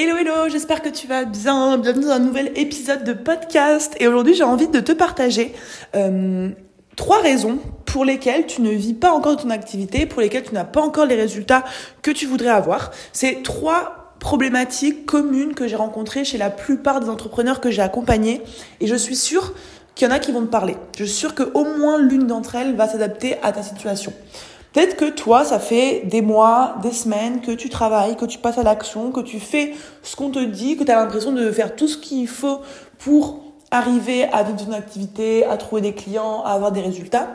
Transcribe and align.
Hello 0.00 0.16
hello, 0.16 0.48
j'espère 0.48 0.80
que 0.80 0.90
tu 0.90 1.08
vas 1.08 1.24
bien. 1.24 1.76
Bienvenue 1.76 2.04
dans 2.04 2.12
un 2.12 2.18
nouvel 2.20 2.52
épisode 2.54 3.02
de 3.02 3.12
podcast. 3.12 3.96
Et 3.98 4.06
aujourd'hui, 4.06 4.32
j'ai 4.32 4.44
envie 4.44 4.68
de 4.68 4.78
te 4.78 4.92
partager 4.92 5.52
euh, 5.96 6.50
trois 6.94 7.20
raisons 7.20 7.58
pour 7.84 8.04
lesquelles 8.04 8.46
tu 8.46 8.62
ne 8.62 8.70
vis 8.70 8.94
pas 8.94 9.10
encore 9.10 9.36
ton 9.38 9.50
activité, 9.50 10.06
pour 10.06 10.20
lesquelles 10.20 10.44
tu 10.44 10.54
n'as 10.54 10.62
pas 10.62 10.82
encore 10.82 11.04
les 11.04 11.16
résultats 11.16 11.64
que 12.00 12.12
tu 12.12 12.26
voudrais 12.26 12.50
avoir. 12.50 12.92
C'est 13.12 13.42
trois 13.42 14.14
problématiques 14.20 15.04
communes 15.04 15.54
que 15.54 15.66
j'ai 15.66 15.74
rencontrées 15.74 16.24
chez 16.24 16.38
la 16.38 16.50
plupart 16.50 17.00
des 17.00 17.08
entrepreneurs 17.08 17.60
que 17.60 17.72
j'ai 17.72 17.82
accompagnés. 17.82 18.40
Et 18.80 18.86
je 18.86 18.94
suis 18.94 19.16
sûre 19.16 19.52
qu'il 19.96 20.06
y 20.06 20.10
en 20.12 20.14
a 20.14 20.20
qui 20.20 20.30
vont 20.30 20.42
te 20.42 20.46
parler. 20.46 20.76
Je 20.96 21.02
suis 21.02 21.16
sûre 21.18 21.34
qu'au 21.34 21.64
moins 21.76 21.98
l'une 21.98 22.28
d'entre 22.28 22.54
elles 22.54 22.76
va 22.76 22.86
s'adapter 22.86 23.34
à 23.42 23.50
ta 23.50 23.64
situation. 23.64 24.12
Peut-être 24.72 24.96
que 24.96 25.10
toi, 25.10 25.44
ça 25.44 25.58
fait 25.58 26.02
des 26.04 26.20
mois, 26.20 26.76
des 26.82 26.92
semaines 26.92 27.40
que 27.40 27.52
tu 27.52 27.68
travailles, 27.68 28.16
que 28.16 28.26
tu 28.26 28.38
passes 28.38 28.58
à 28.58 28.62
l'action, 28.62 29.10
que 29.10 29.20
tu 29.20 29.40
fais 29.40 29.74
ce 30.02 30.14
qu'on 30.14 30.30
te 30.30 30.38
dit, 30.38 30.76
que 30.76 30.84
tu 30.84 30.90
as 30.90 30.96
l'impression 30.96 31.32
de 31.32 31.50
faire 31.50 31.74
tout 31.74 31.88
ce 31.88 31.96
qu'il 31.96 32.28
faut 32.28 32.60
pour 32.98 33.40
arriver 33.70 34.24
à 34.24 34.42
vivre 34.42 34.66
ton 34.66 34.72
activité, 34.72 35.44
à 35.44 35.56
trouver 35.56 35.82
des 35.82 35.94
clients, 35.94 36.42
à 36.44 36.52
avoir 36.52 36.72
des 36.72 36.80
résultats. 36.80 37.28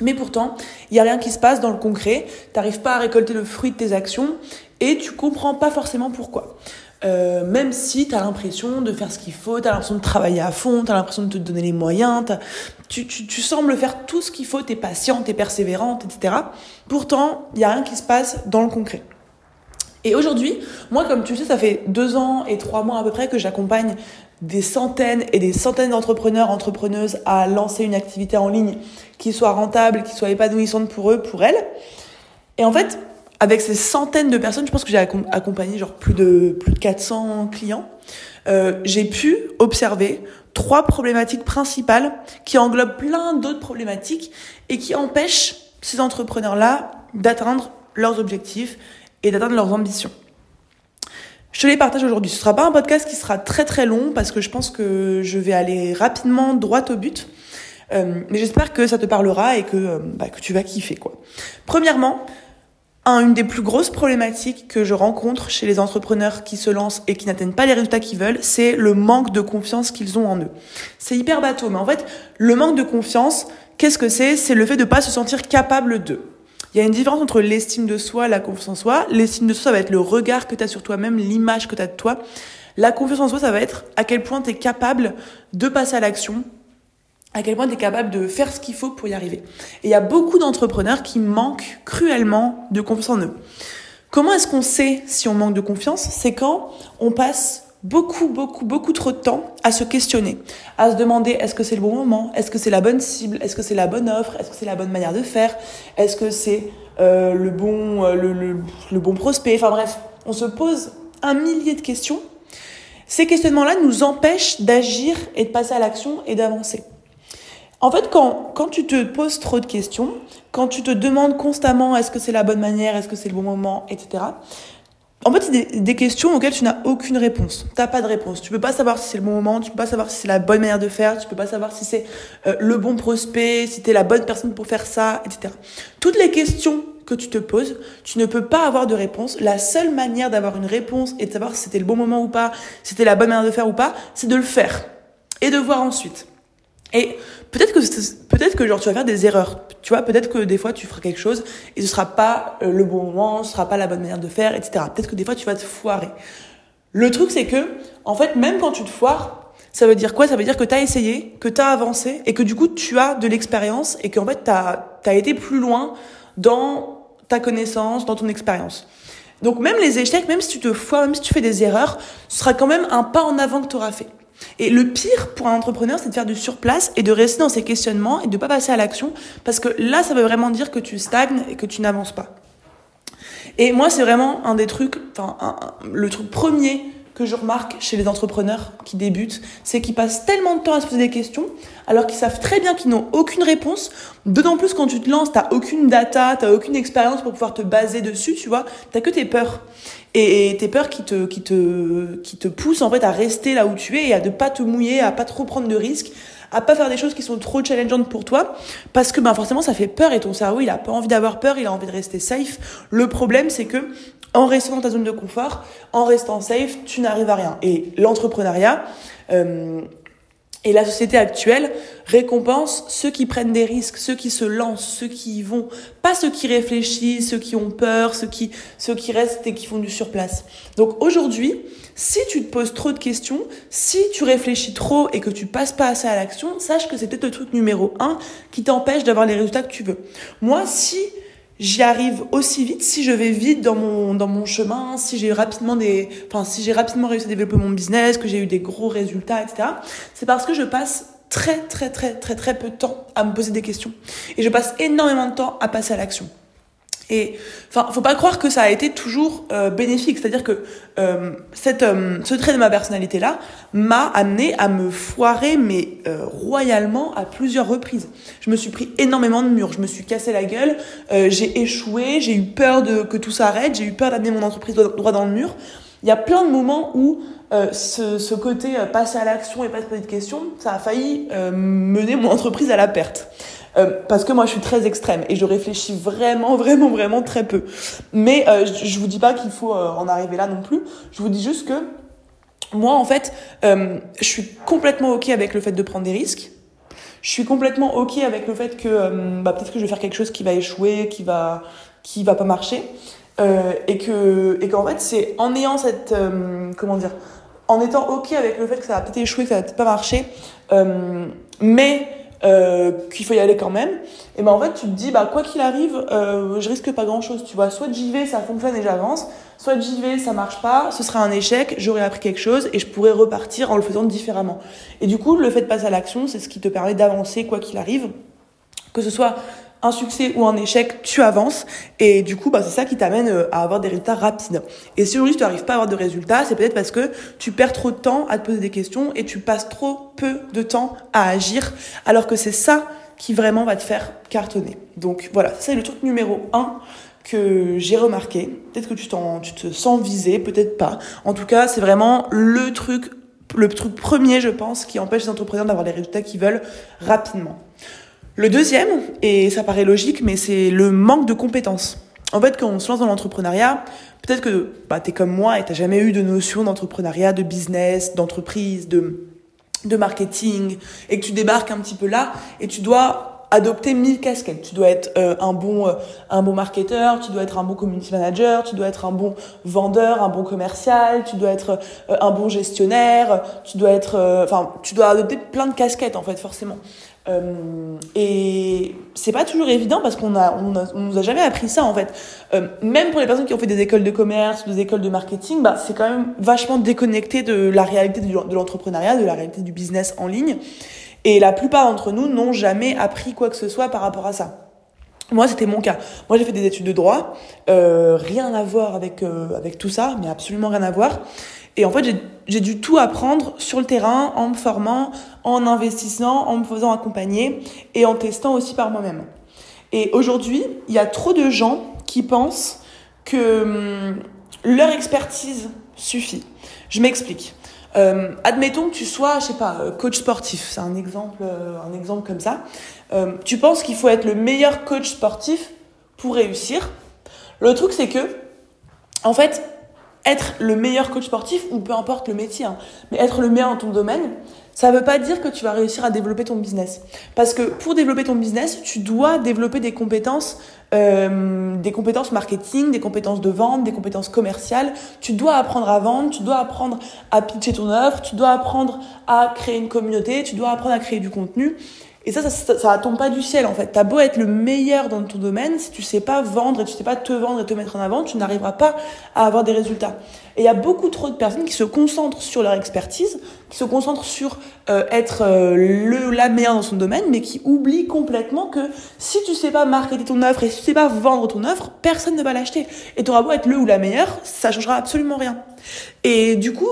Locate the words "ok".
295.12-295.30, 297.96-298.18, 308.10-308.32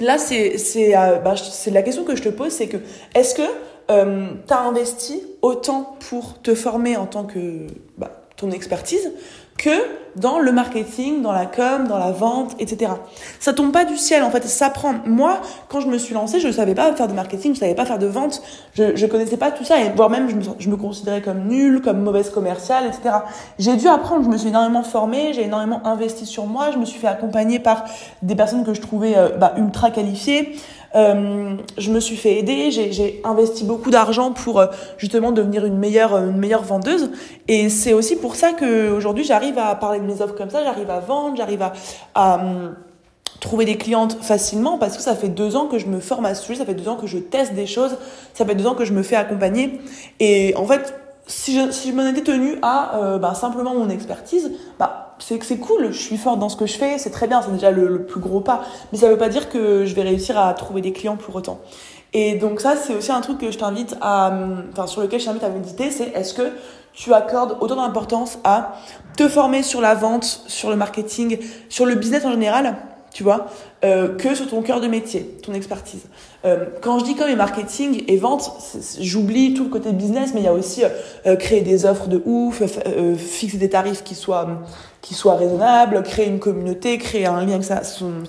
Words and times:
là 0.00 0.18
c'est 0.18 0.58
c'est 0.58 0.96
euh, 0.96 1.18
bah, 1.18 1.36
la 1.70 1.82
question 1.82 2.02
que 2.02 2.16
je 2.16 2.22
te 2.24 2.28
pose, 2.28 2.50
c'est 2.50 2.66
que 2.66 2.78
est-ce 3.14 3.36
que 3.36 3.42
euh, 3.90 4.28
tu 4.46 4.52
as 4.52 4.60
investi 4.60 5.22
autant 5.42 5.96
pour 6.08 6.40
te 6.40 6.54
former 6.54 6.96
en 6.96 7.06
tant 7.06 7.24
que 7.24 7.66
bah, 7.98 8.22
ton 8.36 8.50
expertise 8.50 9.12
que 9.58 9.70
dans 10.16 10.38
le 10.38 10.52
marketing, 10.52 11.22
dans 11.22 11.32
la 11.32 11.46
com, 11.46 11.86
dans 11.88 11.98
la 11.98 12.10
vente, 12.10 12.54
etc. 12.58 12.92
Ça 13.40 13.52
tombe 13.52 13.72
pas 13.72 13.84
du 13.84 13.96
ciel 13.96 14.22
en 14.22 14.30
fait, 14.30 14.44
ça 14.44 14.68
prend. 14.70 14.94
Moi, 15.06 15.40
quand 15.68 15.80
je 15.80 15.88
me 15.88 15.98
suis 15.98 16.14
lancée, 16.14 16.40
je 16.40 16.48
ne 16.48 16.52
savais 16.52 16.74
pas 16.74 16.92
faire 16.94 17.08
de 17.08 17.12
marketing, 17.12 17.54
je 17.54 17.60
savais 17.60 17.74
pas 17.74 17.86
faire 17.86 17.98
de 17.98 18.06
vente, 18.06 18.42
je 18.74 18.96
je 18.96 19.06
connaissais 19.06 19.36
pas 19.36 19.50
tout 19.50 19.64
ça 19.64 19.80
et 19.80 19.90
voire 19.90 20.10
même 20.10 20.28
je 20.28 20.36
me, 20.36 20.42
je 20.58 20.68
me 20.68 20.76
considérais 20.76 21.22
comme 21.22 21.46
nulle, 21.46 21.80
comme 21.80 22.02
mauvaise 22.02 22.30
commerciale, 22.30 22.86
etc. 22.86 23.16
J'ai 23.58 23.76
dû 23.76 23.88
apprendre, 23.88 24.24
je 24.24 24.28
me 24.28 24.36
suis 24.36 24.48
énormément 24.48 24.82
formée, 24.82 25.32
j'ai 25.32 25.44
énormément 25.44 25.80
investi 25.86 26.26
sur 26.26 26.46
moi, 26.46 26.70
je 26.72 26.78
me 26.78 26.84
suis 26.84 26.98
fait 26.98 27.08
accompagner 27.08 27.58
par 27.58 27.84
des 28.22 28.34
personnes 28.34 28.64
que 28.64 28.74
je 28.74 28.80
trouvais 28.80 29.16
euh, 29.16 29.30
bah, 29.30 29.54
ultra 29.56 29.90
qualifiées. 29.90 30.56
Euh, 30.94 31.56
je 31.78 31.90
me 31.90 32.00
suis 32.00 32.16
fait 32.16 32.38
aider, 32.38 32.70
j'ai 32.70 33.20
investi 33.24 33.64
beaucoup 33.64 33.90
d'argent 33.90 34.32
pour 34.32 34.60
euh, 34.60 34.66
justement 34.98 35.32
devenir 35.32 35.64
une 35.64 35.78
meilleure, 35.78 36.16
une 36.16 36.36
meilleure 36.36 36.62
vendeuse. 36.62 37.10
Et 37.48 37.68
c'est 37.68 37.92
aussi 37.92 38.16
pour 38.16 38.36
ça 38.36 38.52
qu'aujourd'hui 38.52 39.24
j'arrive 39.24 39.58
à 39.58 39.74
parler 39.74 40.00
de 40.00 40.04
mes 40.04 40.20
offres 40.20 40.34
comme 40.34 40.50
ça, 40.50 40.64
j'arrive 40.64 40.90
à 40.90 41.00
vendre, 41.00 41.36
j'arrive 41.36 41.62
à, 42.14 42.34
hum, 42.34 42.74
trouver 43.40 43.64
des 43.64 43.76
clientes 43.76 44.18
facilement 44.20 44.78
parce 44.78 44.96
que 44.96 45.02
ça 45.02 45.16
fait 45.16 45.28
deux 45.28 45.56
ans 45.56 45.66
que 45.66 45.78
je 45.78 45.86
me 45.86 45.98
forme 45.98 46.26
à 46.26 46.34
ce 46.34 46.44
sujet, 46.44 46.58
ça 46.58 46.66
fait 46.66 46.74
deux 46.74 46.88
ans 46.88 46.96
que 46.96 47.06
je 47.06 47.18
teste 47.18 47.54
des 47.54 47.66
choses, 47.66 47.96
ça 48.34 48.44
fait 48.44 48.54
deux 48.54 48.66
ans 48.66 48.74
que 48.74 48.84
je 48.84 48.92
me 48.92 49.02
fais 49.02 49.16
accompagner. 49.16 49.80
Et 50.20 50.54
en 50.56 50.66
fait, 50.66 50.94
si 51.26 51.54
je, 51.54 51.70
si 51.70 51.90
je 51.90 51.94
m'en 51.94 52.06
étais 52.06 52.22
tenue 52.22 52.56
à 52.62 52.96
euh, 52.96 53.18
bah, 53.18 53.34
simplement 53.34 53.74
mon 53.74 53.88
expertise, 53.88 54.52
bah, 54.78 55.11
c'est 55.22 55.38
que 55.38 55.46
c'est 55.46 55.58
cool, 55.58 55.92
je 55.92 55.98
suis 55.98 56.16
forte 56.16 56.38
dans 56.38 56.48
ce 56.48 56.56
que 56.56 56.66
je 56.66 56.74
fais, 56.74 56.98
c'est 56.98 57.10
très 57.10 57.28
bien, 57.28 57.42
c'est 57.42 57.52
déjà 57.52 57.70
le, 57.70 58.04
plus 58.04 58.20
gros 58.20 58.40
pas. 58.40 58.62
Mais 58.92 58.98
ça 58.98 59.08
veut 59.08 59.18
pas 59.18 59.28
dire 59.28 59.48
que 59.48 59.84
je 59.84 59.94
vais 59.94 60.02
réussir 60.02 60.38
à 60.38 60.52
trouver 60.54 60.80
des 60.80 60.92
clients 60.92 61.16
pour 61.16 61.34
autant. 61.34 61.60
Et 62.12 62.34
donc 62.34 62.60
ça, 62.60 62.76
c'est 62.76 62.94
aussi 62.94 63.12
un 63.12 63.20
truc 63.20 63.38
que 63.38 63.50
je 63.50 63.58
t'invite 63.58 63.96
à, 64.00 64.32
enfin 64.72 64.86
sur 64.86 65.00
lequel 65.00 65.20
je 65.20 65.26
t'invite 65.26 65.44
à 65.44 65.48
méditer, 65.48 65.90
c'est 65.90 66.08
est-ce 66.14 66.34
que 66.34 66.50
tu 66.92 67.14
accordes 67.14 67.56
autant 67.60 67.76
d'importance 67.76 68.38
à 68.44 68.74
te 69.16 69.28
former 69.28 69.62
sur 69.62 69.80
la 69.80 69.94
vente, 69.94 70.24
sur 70.46 70.68
le 70.68 70.76
marketing, 70.76 71.38
sur 71.68 71.86
le 71.86 71.94
business 71.94 72.24
en 72.24 72.32
général, 72.32 72.76
tu 73.12 73.22
vois, 73.22 73.46
euh, 73.84 74.16
que 74.16 74.34
sur 74.34 74.48
ton 74.48 74.62
cœur 74.62 74.80
de 74.80 74.86
métier, 74.86 75.22
ton 75.42 75.52
expertise. 75.52 76.02
Euh, 76.44 76.64
quand 76.80 76.98
je 76.98 77.04
dis 77.04 77.14
comme 77.14 77.28
et 77.28 77.36
marketing 77.36 78.04
et 78.08 78.16
vente, 78.16 78.50
j'oublie 79.00 79.54
tout 79.54 79.64
le 79.64 79.70
côté 79.70 79.92
business, 79.92 80.32
mais 80.34 80.40
il 80.40 80.44
y 80.44 80.48
a 80.48 80.52
aussi 80.52 80.82
euh, 81.26 81.36
créer 81.36 81.60
des 81.60 81.84
offres 81.84 82.08
de 82.08 82.22
ouf, 82.24 82.62
fixer 83.18 83.58
des 83.58 83.68
tarifs 83.68 84.02
qui 84.02 84.14
soient 84.14 84.48
qui 85.02 85.14
soient 85.14 85.34
raisonnables, 85.34 86.00
créer 86.04 86.28
une 86.28 86.38
communauté, 86.38 86.96
créer 86.96 87.26
un 87.26 87.44
lien 87.44 87.54
avec 87.54 87.64
sa, 87.64 87.82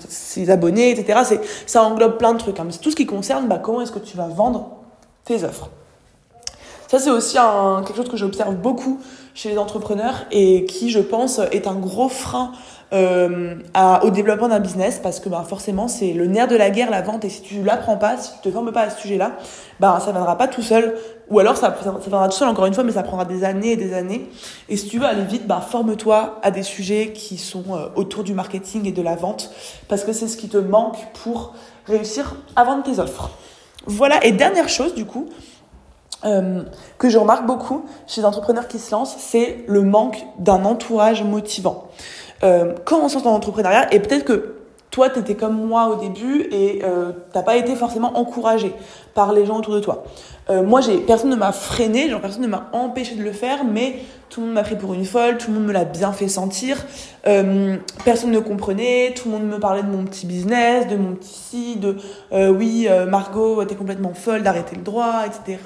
ses 0.08 0.50
abonnés, 0.50 0.90
etc. 0.90 1.20
C'est 1.24 1.40
ça 1.66 1.84
englobe 1.84 2.18
plein 2.18 2.32
de 2.32 2.38
trucs. 2.38 2.58
Hein. 2.58 2.66
C'est 2.70 2.80
tout 2.80 2.90
ce 2.90 2.96
qui 2.96 3.06
concerne 3.06 3.46
bah, 3.46 3.60
comment 3.62 3.80
est-ce 3.80 3.92
que 3.92 4.00
tu 4.00 4.16
vas 4.16 4.26
vendre 4.26 4.70
tes 5.24 5.44
offres? 5.44 5.70
Ça 6.88 6.98
c'est 6.98 7.10
aussi 7.10 7.36
quelque 7.86 7.96
chose 7.96 8.08
que 8.08 8.16
j'observe 8.16 8.56
beaucoup 8.56 9.00
chez 9.34 9.50
les 9.50 9.58
entrepreneurs 9.58 10.26
et 10.30 10.64
qui, 10.64 10.90
je 10.90 11.00
pense, 11.00 11.40
est 11.50 11.66
un 11.66 11.74
gros 11.74 12.08
frein 12.08 12.52
euh, 12.94 13.56
au 14.02 14.10
développement 14.10 14.48
d'un 14.48 14.60
business 14.60 15.00
parce 15.02 15.18
que 15.18 15.28
bah, 15.28 15.44
forcément 15.46 15.88
c'est 15.88 16.12
le 16.12 16.26
nerf 16.26 16.46
de 16.46 16.54
la 16.54 16.70
guerre 16.70 16.90
la 16.90 17.02
vente 17.02 17.24
et 17.24 17.28
si 17.28 17.42
tu 17.42 17.62
l'apprends 17.62 17.96
pas 17.96 18.16
si 18.16 18.30
tu 18.34 18.38
te 18.48 18.50
formes 18.50 18.70
pas 18.70 18.82
à 18.82 18.90
ce 18.90 19.00
sujet-là 19.00 19.32
bah 19.80 19.98
ça 20.04 20.12
viendra 20.12 20.38
pas 20.38 20.46
tout 20.46 20.62
seul. 20.62 20.94
Ou 21.30 21.38
alors 21.38 21.56
ça, 21.56 21.74
ça, 21.82 21.90
viendra 22.06 22.28
tout 22.28 22.36
seul 22.36 22.48
encore 22.48 22.66
une 22.66 22.74
fois 22.74 22.84
mais 22.84 22.92
ça 22.92 23.02
prendra 23.02 23.24
des 23.24 23.42
années 23.42 23.72
et 23.72 23.76
des 23.76 23.94
années. 23.94 24.30
Et 24.68 24.76
si 24.76 24.88
tu 24.88 24.98
veux 24.98 25.06
aller 25.06 25.24
vite 25.24 25.46
bah 25.46 25.60
forme-toi 25.60 26.38
à 26.42 26.50
des 26.50 26.62
sujets 26.62 27.12
qui 27.12 27.36
sont 27.36 27.64
euh, 27.70 27.88
autour 27.96 28.22
du 28.22 28.32
marketing 28.32 28.86
et 28.86 28.92
de 28.92 29.02
la 29.02 29.16
vente 29.16 29.50
parce 29.88 30.04
que 30.04 30.12
c'est 30.12 30.28
ce 30.28 30.36
qui 30.36 30.48
te 30.48 30.58
manque 30.58 30.98
pour 31.24 31.54
réussir 31.86 32.36
à 32.54 32.64
vendre 32.64 32.84
tes 32.84 33.00
offres. 33.00 33.30
Voilà. 33.86 34.24
Et 34.24 34.32
dernière 34.32 34.68
chose 34.68 34.94
du 34.94 35.04
coup 35.04 35.28
euh, 36.24 36.62
que 36.98 37.10
je 37.10 37.18
remarque 37.18 37.44
beaucoup 37.44 37.84
chez 38.06 38.22
les 38.22 38.26
entrepreneurs 38.26 38.66
qui 38.66 38.78
se 38.78 38.92
lancent, 38.92 39.16
c'est 39.18 39.64
le 39.66 39.82
manque 39.82 40.24
d'un 40.38 40.64
entourage 40.64 41.22
motivant. 41.22 41.88
Euh, 42.44 42.74
quand 42.84 43.00
on 43.02 43.08
se 43.08 43.18
dans 43.18 43.32
l'entrepreneuriat, 43.32 43.92
et 43.94 44.00
peut-être 44.00 44.24
que 44.24 44.54
toi, 44.94 45.10
tu 45.10 45.18
étais 45.18 45.34
comme 45.34 45.66
moi 45.66 45.88
au 45.88 45.96
début 45.96 46.46
et 46.52 46.82
euh, 46.84 47.10
t'as 47.32 47.42
pas 47.42 47.56
été 47.56 47.74
forcément 47.74 48.16
encouragé 48.16 48.72
par 49.12 49.32
les 49.32 49.44
gens 49.44 49.58
autour 49.58 49.74
de 49.74 49.80
toi. 49.80 50.04
Euh, 50.50 50.62
moi, 50.62 50.80
j'ai 50.80 50.98
personne 50.98 51.30
ne 51.30 51.36
m'a 51.36 51.50
freiné, 51.50 52.14
personne 52.20 52.42
ne 52.42 52.46
m'a 52.46 52.68
empêché 52.72 53.16
de 53.16 53.22
le 53.24 53.32
faire, 53.32 53.64
mais 53.64 53.96
tout 54.28 54.40
le 54.40 54.46
monde 54.46 54.54
m'a 54.54 54.62
pris 54.62 54.76
pour 54.76 54.94
une 54.94 55.04
folle, 55.04 55.36
tout 55.36 55.50
le 55.50 55.58
monde 55.58 55.66
me 55.66 55.72
l'a 55.72 55.84
bien 55.84 56.12
fait 56.12 56.28
sentir. 56.28 56.76
Euh, 57.26 57.76
personne 58.04 58.30
ne 58.30 58.38
comprenait, 58.38 59.14
tout 59.16 59.28
le 59.28 59.38
monde 59.38 59.48
me 59.48 59.58
parlait 59.58 59.82
de 59.82 59.88
mon 59.88 60.04
petit 60.04 60.26
business, 60.26 60.86
de 60.86 60.96
mon 60.96 61.14
petit 61.14 61.34
si, 61.34 61.76
de 61.76 61.96
euh, 62.32 62.50
oui, 62.50 62.88
Margot, 63.08 63.64
t'es 63.64 63.74
complètement 63.74 64.14
folle 64.14 64.44
d'arrêter 64.44 64.76
le 64.76 64.82
droit, 64.82 65.24
etc. 65.26 65.58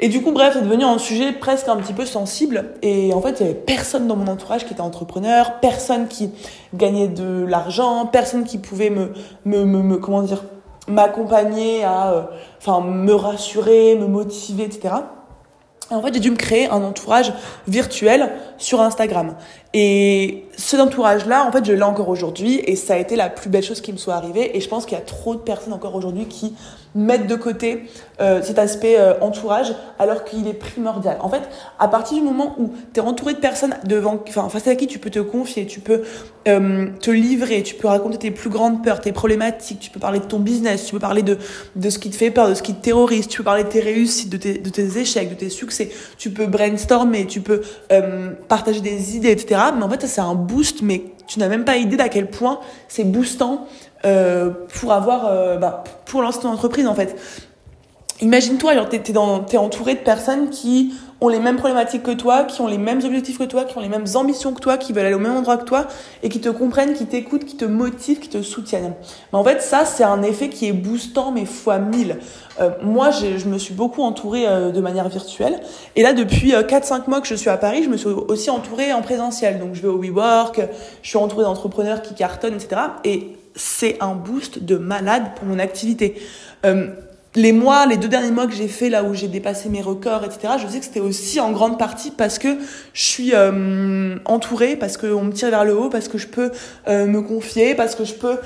Et 0.00 0.08
du 0.08 0.22
coup, 0.22 0.30
bref, 0.30 0.54
c'est 0.54 0.62
devenu 0.62 0.84
un 0.84 0.98
sujet 0.98 1.32
presque 1.32 1.68
un 1.68 1.76
petit 1.76 1.92
peu 1.92 2.06
sensible. 2.06 2.72
Et 2.82 3.12
en 3.12 3.20
fait, 3.20 3.40
il 3.40 3.46
y 3.46 3.50
avait 3.50 3.58
personne 3.58 4.06
dans 4.06 4.16
mon 4.16 4.28
entourage 4.28 4.64
qui 4.64 4.72
était 4.72 4.80
entrepreneur, 4.80 5.58
personne 5.60 6.06
qui 6.06 6.30
gagnait 6.74 7.08
de 7.08 7.44
l'argent, 7.44 8.06
personne 8.06 8.44
qui 8.44 8.58
pouvait 8.58 8.90
me, 8.90 9.12
me, 9.44 9.64
me, 9.64 9.96
comment 9.96 10.22
dire, 10.22 10.44
m'accompagner 10.86 11.82
à, 11.84 12.12
euh, 12.12 12.22
enfin, 12.58 12.80
me 12.80 13.12
rassurer, 13.12 13.96
me 13.96 14.06
motiver, 14.06 14.64
etc. 14.64 14.94
Et 15.90 15.94
en 15.94 16.02
fait, 16.02 16.12
j'ai 16.12 16.20
dû 16.20 16.30
me 16.30 16.36
créer 16.36 16.68
un 16.68 16.82
entourage 16.82 17.32
virtuel 17.66 18.30
sur 18.58 18.80
Instagram. 18.82 19.36
Et 19.72 20.44
cet 20.56 20.80
entourage-là, 20.80 21.46
en 21.46 21.52
fait, 21.52 21.64
je 21.64 21.72
l'ai 21.72 21.82
encore 21.82 22.10
aujourd'hui 22.10 22.60
et 22.64 22.76
ça 22.76 22.94
a 22.94 22.96
été 22.98 23.16
la 23.16 23.30
plus 23.30 23.48
belle 23.48 23.62
chose 23.62 23.80
qui 23.80 23.92
me 23.92 23.96
soit 23.96 24.14
arrivée. 24.14 24.56
Et 24.56 24.60
je 24.60 24.68
pense 24.68 24.84
qu'il 24.84 24.98
y 24.98 25.00
a 25.00 25.04
trop 25.04 25.34
de 25.34 25.40
personnes 25.40 25.72
encore 25.72 25.94
aujourd'hui 25.94 26.26
qui 26.26 26.54
mettre 26.98 27.26
de 27.26 27.36
côté 27.36 27.84
euh, 28.20 28.42
cet 28.42 28.58
aspect 28.58 28.98
euh, 28.98 29.14
entourage 29.20 29.72
alors 29.98 30.24
qu'il 30.24 30.48
est 30.48 30.54
primordial. 30.54 31.18
En 31.20 31.28
fait, 31.28 31.42
à 31.78 31.86
partir 31.86 32.18
du 32.18 32.24
moment 32.24 32.56
où 32.58 32.72
tu 32.92 33.00
es 33.00 33.02
entouré 33.02 33.34
de 33.34 33.38
personnes 33.38 33.76
devant, 33.84 34.22
face 34.48 34.66
à 34.66 34.74
qui 34.74 34.88
tu 34.88 34.98
peux 34.98 35.10
te 35.10 35.20
confier, 35.20 35.66
tu 35.66 35.78
peux 35.78 36.02
euh, 36.48 36.88
te 37.00 37.10
livrer, 37.12 37.62
tu 37.62 37.76
peux 37.76 37.86
raconter 37.86 38.18
tes 38.18 38.30
plus 38.32 38.50
grandes 38.50 38.82
peurs, 38.82 39.00
tes 39.00 39.12
problématiques, 39.12 39.78
tu 39.78 39.90
peux 39.90 40.00
parler 40.00 40.18
de 40.18 40.24
ton 40.24 40.40
business, 40.40 40.86
tu 40.86 40.92
peux 40.92 40.98
parler 40.98 41.22
de, 41.22 41.38
de 41.76 41.90
ce 41.90 42.00
qui 42.00 42.10
te 42.10 42.16
fait 42.16 42.32
peur, 42.32 42.48
de 42.48 42.54
ce 42.54 42.62
qui 42.62 42.74
te 42.74 42.82
terrorise, 42.82 43.28
tu 43.28 43.38
peux 43.38 43.44
parler 43.44 43.62
de 43.62 43.68
tes 43.68 43.80
réussites, 43.80 44.30
de 44.30 44.36
tes, 44.36 44.58
de 44.58 44.70
tes 44.70 44.98
échecs, 44.98 45.30
de 45.30 45.36
tes 45.36 45.50
succès, 45.50 45.90
tu 46.18 46.30
peux 46.30 46.46
brainstormer, 46.46 47.26
tu 47.26 47.40
peux 47.40 47.62
partager 48.48 48.80
des 48.80 49.16
idées, 49.16 49.30
etc. 49.30 49.60
Mais 49.76 49.84
en 49.84 49.90
fait, 49.90 50.02
ça 50.02 50.08
c'est 50.08 50.20
un 50.20 50.34
boost, 50.34 50.82
mais 50.82 51.02
tu 51.28 51.38
n'as 51.38 51.48
même 51.48 51.64
pas 51.64 51.76
idée 51.76 51.96
d'à 51.96 52.08
quel 52.08 52.28
point 52.28 52.58
c'est 52.88 53.04
boostant 53.04 53.68
euh, 54.04 54.50
pour 54.78 54.92
avoir, 54.92 55.26
euh, 55.26 55.56
bah, 55.56 55.82
pour 56.06 56.22
lancer 56.22 56.40
ton 56.40 56.50
entreprise 56.50 56.86
en 56.86 56.94
fait. 56.94 57.16
Imagine-toi, 58.20 58.72
alors 58.72 58.88
t'es, 58.88 58.98
dans, 59.12 59.40
t'es 59.40 59.58
entouré 59.58 59.94
de 59.94 60.00
personnes 60.00 60.50
qui 60.50 60.92
ont 61.20 61.28
les 61.28 61.38
mêmes 61.38 61.56
problématiques 61.56 62.02
que 62.02 62.10
toi, 62.10 62.44
qui 62.44 62.60
ont 62.60 62.66
les 62.66 62.78
mêmes 62.78 63.00
objectifs 63.04 63.38
que 63.38 63.44
toi, 63.44 63.64
qui 63.64 63.78
ont 63.78 63.80
les 63.80 63.88
mêmes 63.88 64.06
ambitions 64.14 64.52
que 64.52 64.60
toi, 64.60 64.76
qui 64.76 64.92
veulent 64.92 65.06
aller 65.06 65.14
au 65.14 65.20
même 65.20 65.36
endroit 65.36 65.56
que 65.56 65.64
toi, 65.64 65.86
et 66.24 66.28
qui 66.28 66.40
te 66.40 66.48
comprennent, 66.48 66.94
qui 66.94 67.06
t'écoutent, 67.06 67.44
qui 67.44 67.56
te 67.56 67.64
motivent, 67.64 68.18
qui 68.18 68.28
te 68.28 68.42
soutiennent. 68.42 68.94
Mais 69.32 69.38
en 69.38 69.44
fait, 69.44 69.62
ça, 69.62 69.84
c'est 69.84 70.02
un 70.02 70.22
effet 70.22 70.48
qui 70.48 70.66
est 70.66 70.72
boostant, 70.72 71.30
mais 71.30 71.44
fois 71.44 71.78
mille. 71.78 72.18
Euh, 72.60 72.70
moi, 72.82 73.10
je 73.10 73.46
me 73.46 73.58
suis 73.58 73.74
beaucoup 73.74 74.02
entourée 74.02 74.46
de 74.46 74.80
manière 74.80 75.08
virtuelle. 75.08 75.60
Et 75.94 76.02
là, 76.02 76.12
depuis 76.12 76.52
4-5 76.52 76.92
euh, 76.92 76.98
mois 77.06 77.20
que 77.20 77.28
je 77.28 77.36
suis 77.36 77.50
à 77.50 77.56
Paris, 77.56 77.84
je 77.84 77.88
me 77.88 77.96
suis 77.96 78.08
aussi 78.08 78.50
entourée 78.50 78.92
en 78.92 79.02
présentiel. 79.02 79.60
Donc, 79.60 79.74
je 79.74 79.82
vais 79.82 79.88
au 79.88 79.98
WeWork, 80.00 80.60
je 81.02 81.08
suis 81.08 81.18
entourée 81.18 81.44
d'entrepreneurs 81.44 82.02
qui 82.02 82.14
cartonnent, 82.14 82.54
etc. 82.54 82.80
Et 83.04 83.37
c'est 83.58 83.96
un 84.00 84.14
boost 84.14 84.62
de 84.62 84.76
malade 84.76 85.34
pour 85.36 85.46
mon 85.46 85.58
activité. 85.58 86.14
Euh, 86.64 86.88
les 87.34 87.52
mois, 87.52 87.86
les 87.86 87.98
deux 87.98 88.08
derniers 88.08 88.30
mois 88.30 88.46
que 88.46 88.54
j'ai 88.54 88.68
fait 88.68 88.88
là 88.88 89.04
où 89.04 89.14
j'ai 89.14 89.28
dépassé 89.28 89.68
mes 89.68 89.82
records, 89.82 90.24
etc., 90.24 90.54
je 90.60 90.66
sais 90.66 90.78
que 90.78 90.84
c'était 90.84 91.00
aussi 91.00 91.38
en 91.40 91.52
grande 91.52 91.78
partie 91.78 92.10
parce 92.10 92.38
que 92.38 92.56
je 92.94 93.02
suis 93.02 93.34
euh, 93.34 94.16
entourée, 94.24 94.76
parce 94.76 94.96
qu'on 94.96 95.24
me 95.24 95.32
tire 95.32 95.50
vers 95.50 95.64
le 95.64 95.76
haut, 95.76 95.90
parce 95.90 96.08
que 96.08 96.16
je 96.16 96.26
peux 96.26 96.50
euh, 96.88 97.06
me 97.06 97.20
confier, 97.20 97.74
parce 97.74 97.94
que 97.94 98.04
je 98.04 98.14
peux 98.14 98.38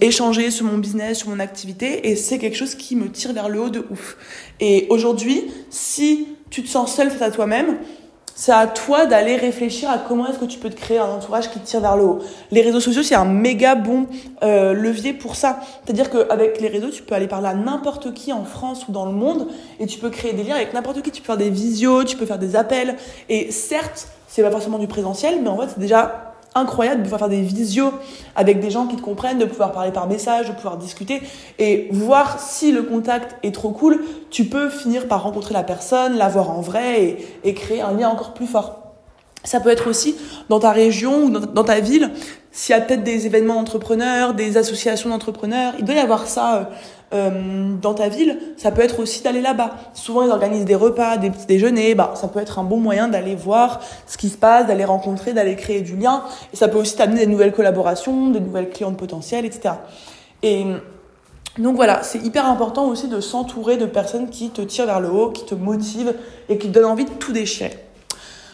échanger 0.00 0.50
sur 0.50 0.66
mon 0.66 0.78
business, 0.78 1.18
sur 1.18 1.30
mon 1.30 1.40
activité, 1.40 2.08
et 2.08 2.14
c'est 2.14 2.38
quelque 2.38 2.56
chose 2.56 2.74
qui 2.74 2.94
me 2.94 3.08
tire 3.10 3.32
vers 3.32 3.48
le 3.48 3.60
haut 3.60 3.70
de 3.70 3.84
ouf. 3.90 4.16
Et 4.60 4.86
aujourd'hui, 4.90 5.44
si 5.70 6.28
tu 6.50 6.62
te 6.62 6.68
sens 6.68 6.94
seul 6.94 7.10
face 7.10 7.22
à 7.22 7.30
toi-même, 7.30 7.78
c'est 8.40 8.52
à 8.52 8.68
toi 8.68 9.06
d'aller 9.06 9.34
réfléchir 9.34 9.90
à 9.90 9.98
comment 9.98 10.28
est-ce 10.28 10.38
que 10.38 10.44
tu 10.44 10.60
peux 10.60 10.70
te 10.70 10.76
créer 10.76 10.98
un 10.98 11.08
entourage 11.08 11.50
qui 11.50 11.58
te 11.58 11.66
tire 11.66 11.80
vers 11.80 11.96
le 11.96 12.04
haut. 12.04 12.18
Les 12.52 12.62
réseaux 12.62 12.78
sociaux, 12.78 13.02
c'est 13.02 13.16
un 13.16 13.24
méga 13.24 13.74
bon 13.74 14.06
euh, 14.44 14.74
levier 14.74 15.12
pour 15.12 15.34
ça. 15.34 15.58
C'est-à-dire 15.84 16.08
qu'avec 16.08 16.60
les 16.60 16.68
réseaux, 16.68 16.90
tu 16.90 17.02
peux 17.02 17.16
aller 17.16 17.26
parler 17.26 17.48
à 17.48 17.54
n'importe 17.54 18.14
qui 18.14 18.32
en 18.32 18.44
France 18.44 18.86
ou 18.88 18.92
dans 18.92 19.06
le 19.06 19.10
monde 19.10 19.48
et 19.80 19.86
tu 19.86 19.98
peux 19.98 20.08
créer 20.08 20.34
des 20.34 20.44
liens 20.44 20.54
avec 20.54 20.72
n'importe 20.72 21.02
qui. 21.02 21.10
Tu 21.10 21.20
peux 21.20 21.26
faire 21.26 21.36
des 21.36 21.50
visios, 21.50 22.04
tu 22.04 22.16
peux 22.16 22.26
faire 22.26 22.38
des 22.38 22.54
appels. 22.54 22.94
Et 23.28 23.50
certes, 23.50 24.06
c'est 24.28 24.42
pas 24.44 24.52
forcément 24.52 24.78
du 24.78 24.86
présentiel, 24.86 25.40
mais 25.42 25.48
en 25.48 25.58
fait, 25.58 25.70
c'est 25.74 25.80
déjà 25.80 26.27
incroyable 26.58 26.98
de 26.98 27.02
pouvoir 27.04 27.20
faire 27.20 27.28
des 27.28 27.42
visios 27.42 27.92
avec 28.36 28.60
des 28.60 28.70
gens 28.70 28.86
qui 28.86 28.96
te 28.96 29.02
comprennent, 29.02 29.38
de 29.38 29.44
pouvoir 29.44 29.72
parler 29.72 29.92
par 29.92 30.06
message, 30.06 30.48
de 30.48 30.52
pouvoir 30.52 30.76
discuter 30.76 31.22
et 31.58 31.88
voir 31.90 32.40
si 32.40 32.72
le 32.72 32.82
contact 32.82 33.36
est 33.42 33.54
trop 33.54 33.70
cool, 33.70 34.04
tu 34.30 34.44
peux 34.44 34.68
finir 34.70 35.08
par 35.08 35.22
rencontrer 35.22 35.54
la 35.54 35.62
personne, 35.62 36.16
la 36.16 36.28
voir 36.28 36.50
en 36.50 36.60
vrai 36.60 37.18
et, 37.44 37.54
créer 37.54 37.80
un 37.80 37.92
lien 37.92 38.08
encore 38.08 38.34
plus 38.34 38.46
fort. 38.46 38.94
Ça 39.44 39.60
peut 39.60 39.70
être 39.70 39.88
aussi 39.88 40.16
dans 40.48 40.60
ta 40.60 40.72
région 40.72 41.24
ou 41.24 41.30
dans 41.30 41.64
ta 41.64 41.80
ville, 41.80 42.10
s'il 42.58 42.74
y 42.74 42.76
a 42.76 42.80
peut-être 42.80 43.04
des 43.04 43.24
événements 43.24 43.54
d'entrepreneurs, 43.54 44.34
des 44.34 44.56
associations 44.56 45.10
d'entrepreneurs, 45.10 45.74
il 45.78 45.84
doit 45.84 45.94
y 45.94 46.00
avoir 46.00 46.26
ça 46.26 46.56
euh, 46.56 46.64
euh, 47.14 47.72
dans 47.80 47.94
ta 47.94 48.08
ville. 48.08 48.36
Ça 48.56 48.72
peut 48.72 48.82
être 48.82 48.98
aussi 48.98 49.22
d'aller 49.22 49.40
là-bas. 49.40 49.76
Souvent, 49.94 50.24
ils 50.24 50.30
organisent 50.30 50.64
des 50.64 50.74
repas, 50.74 51.18
des 51.18 51.30
petits 51.30 51.46
déjeuners. 51.46 51.94
Bah, 51.94 52.14
ça 52.16 52.26
peut 52.26 52.40
être 52.40 52.58
un 52.58 52.64
bon 52.64 52.78
moyen 52.78 53.06
d'aller 53.06 53.36
voir 53.36 53.78
ce 54.08 54.16
qui 54.16 54.28
se 54.28 54.36
passe, 54.36 54.66
d'aller 54.66 54.84
rencontrer, 54.84 55.32
d'aller 55.34 55.54
créer 55.54 55.82
du 55.82 55.94
lien. 55.94 56.24
Et 56.52 56.56
ça 56.56 56.66
peut 56.66 56.78
aussi 56.78 56.96
t'amener 56.96 57.20
des 57.20 57.26
nouvelles 57.28 57.52
collaborations, 57.52 58.30
des 58.30 58.40
nouvelles 58.40 58.70
clientes 58.70 58.96
potentielles, 58.96 59.44
etc. 59.44 59.74
Et 60.42 60.64
donc 61.58 61.76
voilà, 61.76 62.02
c'est 62.02 62.18
hyper 62.18 62.44
important 62.44 62.88
aussi 62.88 63.06
de 63.06 63.20
s'entourer 63.20 63.76
de 63.76 63.86
personnes 63.86 64.30
qui 64.30 64.50
te 64.50 64.62
tirent 64.62 64.86
vers 64.86 64.98
le 64.98 65.12
haut, 65.12 65.30
qui 65.30 65.44
te 65.46 65.54
motivent 65.54 66.12
et 66.48 66.58
qui 66.58 66.66
te 66.66 66.72
donnent 66.72 66.86
envie 66.86 67.04
de 67.04 67.10
tout 67.10 67.30
déchirer. 67.30 67.78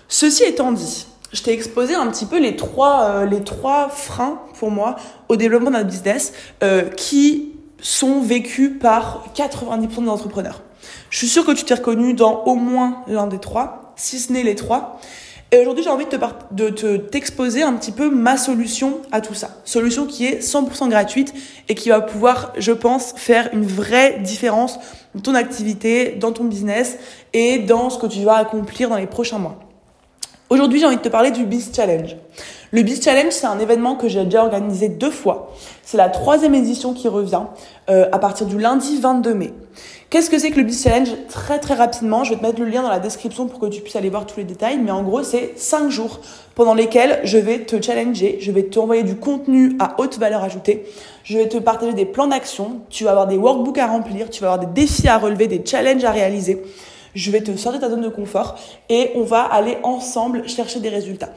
Ceci 0.09 0.45
étant 0.45 0.73
dit, 0.73 1.07
je 1.35 1.43
t'ai 1.43 1.53
exposé 1.53 1.95
un 1.95 2.07
petit 2.07 2.27
peu 2.27 2.39
les 2.39 2.57
trois, 2.57 3.03
euh, 3.03 3.27
les 3.27 3.43
trois 3.43 3.89
freins 3.89 4.41
pour 4.59 4.71
moi 4.71 4.97
au 5.29 5.37
développement 5.37 5.73
d'un 5.73 5.83
business 5.83 6.33
euh, 6.63 6.83
qui 6.83 7.53
sont 7.81 8.21
vécus 8.21 8.79
par 8.81 9.27
90% 9.37 10.05
des 10.05 10.09
entrepreneurs. 10.09 10.63
Je 11.11 11.19
suis 11.19 11.29
sûre 11.29 11.45
que 11.45 11.51
tu 11.51 11.65
t'es 11.65 11.75
reconnu 11.75 12.15
dans 12.15 12.45
au 12.45 12.55
moins 12.55 13.03
l'un 13.09 13.27
des 13.27 13.41
trois, 13.41 13.93
si 13.97 14.21
ce 14.21 14.33
n'est 14.33 14.45
les 14.45 14.55
trois. 14.55 15.01
Et 15.51 15.59
aujourd'hui, 15.59 15.85
j'ai 15.85 15.91
envie 15.91 16.07
de 16.07 16.11
te, 16.11 16.17
de 16.53 16.69
te 16.69 16.97
t'exposer 16.97 17.63
un 17.63 17.73
petit 17.75 17.93
peu 17.93 18.11
ma 18.11 18.37
solution 18.37 19.01
à 19.13 19.21
tout 19.21 19.35
ça. 19.35 19.51
Solution 19.65 20.07
qui 20.07 20.27
est 20.27 20.41
100% 20.41 20.89
gratuite 20.89 21.35
et 21.69 21.75
qui 21.75 21.89
va 21.89 22.01
pouvoir, 22.01 22.53
je 22.59 22.73
pense, 22.73 23.13
faire 23.17 23.51
une 23.53 23.67
vraie 23.67 24.21
différence 24.21 24.79
dans 25.15 25.21
ton 25.21 25.35
activité, 25.35 26.13
dans 26.13 26.33
ton 26.33 26.45
business 26.45 26.97
et 27.33 27.59
dans 27.59 27.91
ce 27.91 27.99
que 27.99 28.07
tu 28.07 28.21
vas 28.23 28.37
accomplir 28.37 28.89
dans 28.89 28.97
les 28.97 29.07
prochains 29.07 29.39
mois. 29.39 29.64
Aujourd'hui, 30.51 30.79
j'ai 30.79 30.85
envie 30.85 30.97
de 30.97 31.01
te 31.01 31.09
parler 31.09 31.31
du 31.31 31.47
Beast 31.47 31.75
Challenge. 31.75 32.17
Le 32.71 32.83
Beast 32.83 33.03
Challenge, 33.03 33.33
c'est 33.33 33.47
un 33.47 33.59
événement 33.59 33.97
que 33.97 34.09
j'ai 34.09 34.25
déjà 34.25 34.43
organisé 34.43 34.91
deux 34.91 35.11
fois. 35.11 35.55
C'est 35.83 35.97
la 35.97 36.11
troisième 36.11 36.55
édition 36.55 36.93
qui 36.93 37.09
revient 37.09 37.45
euh, 37.89 38.09
à 38.13 38.19
partir 38.19 38.47
du 38.47 38.59
lundi 38.59 39.01
22 39.01 39.33
mai. 39.33 39.55
Qu'est-ce 40.11 40.29
que 40.29 40.39
c'est 40.39 40.51
que 40.51 40.59
le 40.59 40.65
Beast 40.65 40.85
Challenge? 40.85 41.09
Très 41.31 41.59
très 41.59 41.75
rapidement, 41.75 42.25
je 42.25 42.35
vais 42.35 42.37
te 42.37 42.43
mettre 42.43 42.61
le 42.61 42.67
lien 42.67 42.83
dans 42.83 42.91
la 42.91 42.99
description 42.99 43.47
pour 43.47 43.59
que 43.59 43.67
tu 43.67 43.81
puisses 43.81 43.97
aller 43.97 44.11
voir 44.11 44.27
tous 44.27 44.37
les 44.37 44.45
détails. 44.45 44.79
Mais 44.79 44.91
en 44.91 45.03
gros, 45.03 45.23
c'est 45.23 45.55
cinq 45.57 45.89
jours 45.91 46.21
pendant 46.55 46.75
lesquels 46.75 47.21
je 47.25 47.39
vais 47.39 47.61
te 47.61 47.81
challenger, 47.81 48.37
je 48.41 48.53
vais 48.53 48.65
t'envoyer 48.65 49.03
du 49.03 49.17
contenu 49.17 49.77
à 49.79 49.97
haute 49.99 50.19
valeur 50.19 50.45
ajoutée, 50.45 50.85
je 51.25 51.39
vais 51.39 51.49
te 51.49 51.57
partager 51.57 51.95
des 51.95 52.05
plans 52.05 52.27
d'action, 52.27 52.81
tu 52.91 53.05
vas 53.05 53.13
avoir 53.13 53.27
des 53.27 53.39
workbooks 53.39 53.79
à 53.79 53.87
remplir, 53.87 54.29
tu 54.29 54.43
vas 54.43 54.53
avoir 54.53 54.67
des 54.67 54.83
défis 54.83 55.09
à 55.09 55.17
relever, 55.17 55.47
des 55.47 55.63
challenges 55.65 56.05
à 56.05 56.11
réaliser 56.11 56.63
je 57.15 57.31
vais 57.31 57.41
te 57.41 57.57
sortir 57.57 57.81
de 57.81 57.87
ta 57.87 57.91
zone 57.91 58.03
de 58.03 58.09
confort 58.09 58.59
et 58.89 59.11
on 59.15 59.23
va 59.23 59.43
aller 59.43 59.79
ensemble 59.83 60.49
chercher 60.49 60.81
des 60.81 60.89
résultats. 60.89 61.31